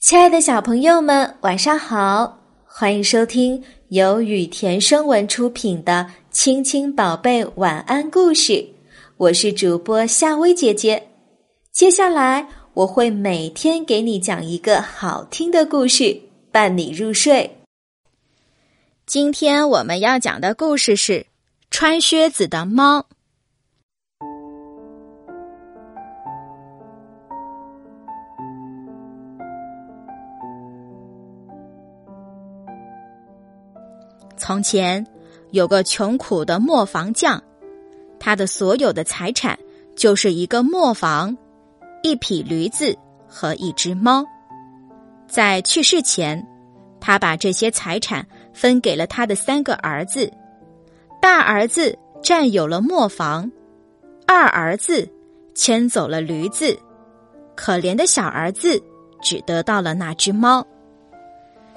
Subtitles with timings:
[0.00, 2.38] 亲爱的小朋友们，晚上好！
[2.64, 8.52] 欢迎收听由雨田声文出品的《亲亲宝贝晚安故事》，
[9.16, 11.08] 我是主播夏薇姐姐。
[11.72, 16.22] 接下来我会每天给你讲一个好听的故事，
[16.52, 17.58] 伴你入睡。
[19.04, 21.12] 今天我们要讲的故事是
[21.72, 23.00] 《穿靴子的猫》。
[34.38, 35.04] 从前
[35.50, 37.42] 有个穷苦的磨坊匠，
[38.18, 39.58] 他的所有的财产
[39.94, 41.36] 就是一个磨坊、
[42.02, 42.96] 一匹驴子
[43.28, 44.24] 和一只猫。
[45.26, 46.42] 在去世前，
[47.00, 50.32] 他把这些财产分给了他的三个儿子。
[51.20, 53.50] 大儿子占有了磨坊，
[54.26, 55.06] 二儿子
[55.54, 56.78] 牵走了驴子，
[57.54, 58.80] 可怜的小儿子
[59.20, 60.66] 只得到了那只猫。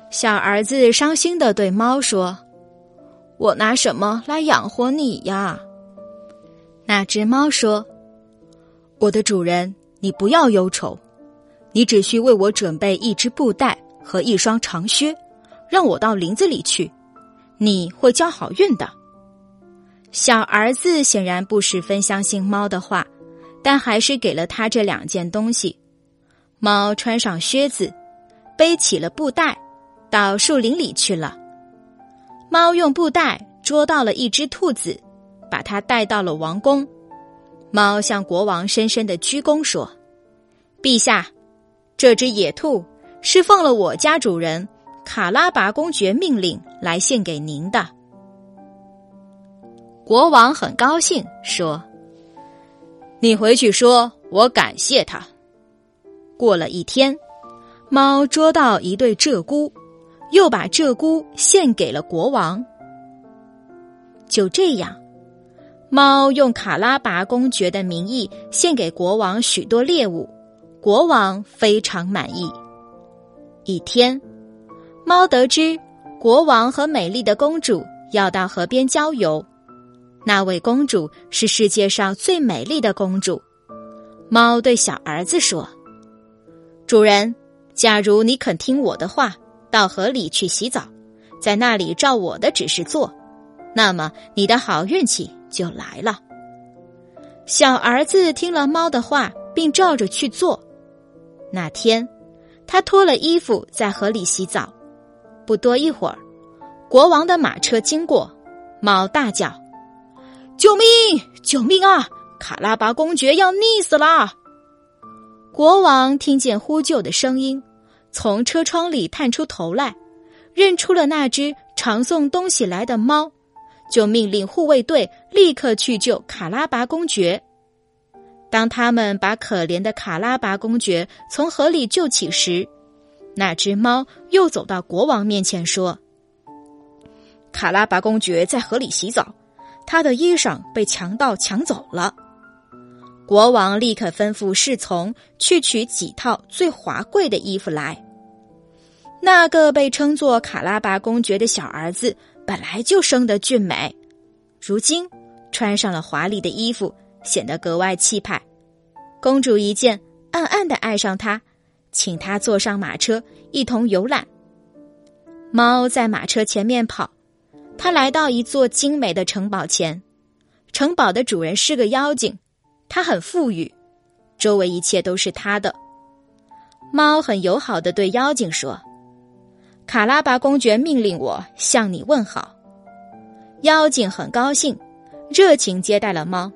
[0.10, 2.38] 小儿子伤心的对猫说。
[3.42, 5.60] 我拿什么来养活你呀？
[6.86, 7.84] 那只猫说
[9.02, 10.96] ：“我的主人，你不要忧愁，
[11.72, 15.16] 你只需为我准备一只布袋和一双长靴，
[15.68, 16.92] 让我到林子里去，
[17.58, 18.88] 你会交好运的。”
[20.14, 23.04] 小儿子显然不十分相信猫的话，
[23.64, 25.76] 但还是给了他这两件东西。
[26.60, 27.92] 猫穿上靴子，
[28.56, 29.58] 背起了布袋，
[30.12, 31.40] 到树林里去了。
[32.52, 35.00] 猫用布袋捉到了一只兔子，
[35.50, 36.86] 把它带到了王宫。
[37.72, 39.90] 猫向国王深深的鞠躬说
[40.84, 41.26] ：“陛下，
[41.96, 42.84] 这只野兔
[43.22, 44.68] 是奉了我家主人
[45.06, 47.88] 卡拉拔公爵命令来献给您的。”
[50.04, 51.82] 国王很高兴，说
[53.22, 55.26] ：“你回去说，我感谢他。”
[56.38, 57.18] 过了一天，
[57.88, 59.72] 猫捉到一对鹧鸪。
[60.32, 62.64] 又把鹧鸪献给了国王。
[64.28, 64.96] 就这样，
[65.90, 70.30] 猫用卡拉拔公爵的名义献给国王许多猎物，
[70.82, 72.50] 国王非常满意。
[73.66, 74.22] 一天，
[75.06, 75.78] 猫得知
[76.20, 79.46] 国王和美丽的公主要到河边郊游，
[80.26, 83.42] 那位公主是世界上最美丽的公主。
[84.30, 85.68] 猫对小儿子说
[86.88, 87.36] ：“主人，
[87.74, 89.36] 假如你肯听我的话。”
[89.72, 90.84] 到河里去洗澡，
[91.42, 93.12] 在那里照我的指示做，
[93.74, 96.20] 那么你的好运气就来了。
[97.46, 100.62] 小儿子听了猫的话，并照着去做。
[101.52, 102.08] 那天，
[102.68, 104.72] 他脱了衣服在河里洗澡。
[105.46, 106.18] 不多一会儿，
[106.90, 108.32] 国王的马车经过，
[108.80, 109.52] 猫大叫
[110.56, 110.86] ：“救命！
[111.44, 112.08] 救命啊！
[112.40, 114.34] 卡拉巴公爵要溺死了！”
[115.52, 117.62] 国王听见呼救的声音。
[118.12, 119.96] 从车窗里探出头来，
[120.54, 123.32] 认出了那只常送东西来的猫，
[123.92, 127.42] 就命令护卫队立刻去救卡拉拔公爵。
[128.50, 132.68] 当他们把可怜的卡拉拔公爵从河里救起时，
[133.34, 135.98] 那只猫又走到国王面前说
[137.54, 139.34] ：“卡拉拔公爵在河里洗澡，
[139.88, 142.14] 他的衣裳被强盗抢走了。”
[143.32, 148.06] 国王立刻吩咐侍从去取几套最华贵的衣服来。
[149.22, 152.14] 那个被称作卡拉巴公爵的小儿子
[152.46, 153.96] 本来就生得俊美，
[154.60, 155.10] 如今
[155.50, 156.94] 穿上了华丽的衣服，
[157.24, 158.42] 显得格外气派。
[159.22, 159.98] 公主一见，
[160.32, 161.42] 暗暗的爱上他，
[161.94, 164.28] 请他坐上马车一同游览。
[165.54, 167.10] 猫在马车前面跑，
[167.78, 170.04] 他来到一座精美的城堡前，
[170.74, 172.38] 城堡的主人是个妖精。
[172.94, 173.74] 他很富裕，
[174.38, 175.74] 周围一切都是他的。
[176.92, 178.78] 猫很友好的对妖精说
[179.88, 182.54] ：“卡拉巴公爵命令我向你问好。”
[183.64, 184.78] 妖精很高兴，
[185.30, 186.52] 热情接待了猫。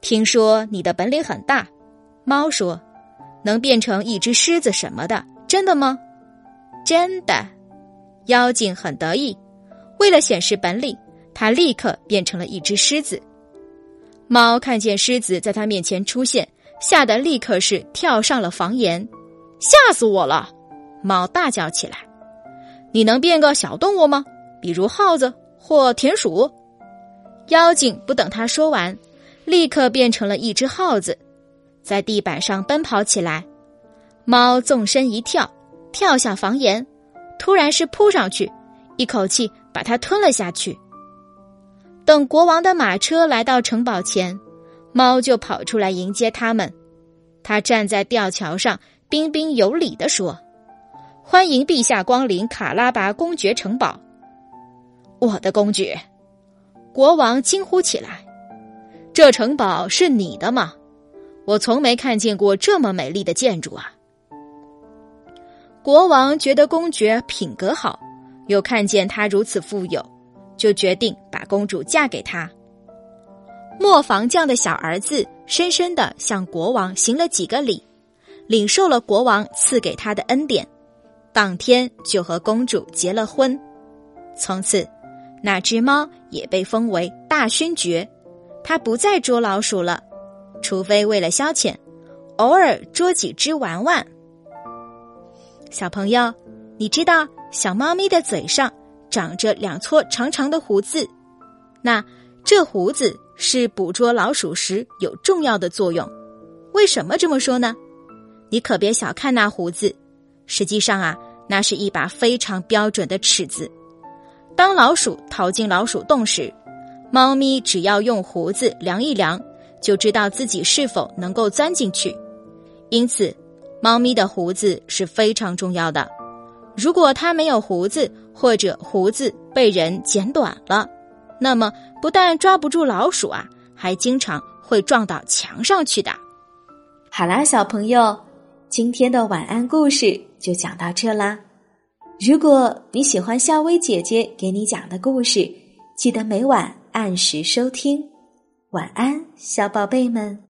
[0.00, 1.66] 听说你的本领很大，
[2.22, 2.80] 猫说
[3.42, 5.98] ：“能变成一只狮子什么的，真的吗
[6.86, 7.44] ？”“真的。”
[8.26, 9.36] 妖精很得意，
[9.98, 10.96] 为了显示本领，
[11.34, 13.20] 他立刻变成了一只狮子。
[14.26, 16.48] 猫看见狮子在它面前出现，
[16.80, 19.06] 吓得立刻是跳上了房檐，
[19.60, 20.50] 吓死我了！
[21.02, 21.98] 猫大叫起来
[22.92, 24.24] ：“你能变个小动物吗？
[24.60, 26.50] 比如耗子或田鼠？”
[27.48, 28.96] 妖精不等他说完，
[29.44, 31.18] 立刻变成了一只耗子，
[31.82, 33.44] 在地板上奔跑起来。
[34.24, 35.48] 猫纵身一跳，
[35.92, 36.86] 跳下房檐，
[37.38, 38.50] 突然是扑上去，
[38.96, 40.74] 一口气把它吞了下去。
[42.04, 44.38] 等国王的马车来到城堡前，
[44.92, 46.72] 猫就跑出来迎接他们。
[47.42, 48.78] 它站在吊桥上，
[49.08, 50.38] 彬彬有礼地说
[51.24, 53.98] ：“欢迎陛下光临卡拉巴公爵城堡。”
[55.18, 55.98] 我的公爵，
[56.92, 58.24] 国王惊呼起来
[59.14, 60.74] ：“这城堡是你的吗？
[61.46, 63.92] 我从没看见过这么美丽的建筑啊！”
[65.82, 67.98] 国王觉得公爵品格好，
[68.46, 70.04] 又看见他如此富有，
[70.56, 72.50] 就决定把公主嫁给他。
[73.80, 77.82] 磨房匠的小儿子深深的向国王行了几个礼，
[78.46, 80.66] 领受了国王赐给他的恩典，
[81.32, 83.58] 当天就和公主结了婚。
[84.36, 84.88] 从此，
[85.42, 88.08] 那只猫也被封为大勋爵，
[88.62, 90.02] 它不再捉老鼠了，
[90.62, 91.74] 除非为了消遣，
[92.36, 94.06] 偶尔捉几只玩玩。
[95.70, 96.32] 小朋友，
[96.78, 98.72] 你知道小猫咪的嘴上
[99.14, 101.08] 长着两撮长长的胡子，
[101.82, 102.04] 那
[102.42, 103.16] 这胡子。
[103.36, 106.08] 是捕捉老鼠时有重要的作用。
[106.72, 107.74] 为什么这么说呢？
[108.48, 109.92] 你可别小看那胡子，
[110.46, 111.18] 实际上啊，
[111.48, 113.68] 那是一把非常标准的尺子。
[114.54, 116.54] 当老鼠逃进老鼠洞时，
[117.10, 119.42] 猫咪只要用胡子量一量，
[119.82, 122.16] 就知道自己是否能够钻进去。
[122.88, 123.34] 因此，
[123.82, 126.08] 猫咪的胡子是非常重要的。
[126.76, 130.86] 如果它没有胡子，或者胡子被人剪短了，
[131.40, 131.72] 那么，
[132.02, 136.10] 不但抓不住老鼠啊，还经常会撞到墙上去的。
[137.10, 138.18] 好啦，小朋友，
[138.68, 141.38] 今天的晚安故事就讲到这啦。
[142.18, 145.48] 如果你喜欢夏薇姐姐给你讲的故事，
[145.96, 148.02] 记得每晚按时收听。
[148.70, 150.36] 晚安，小宝贝们。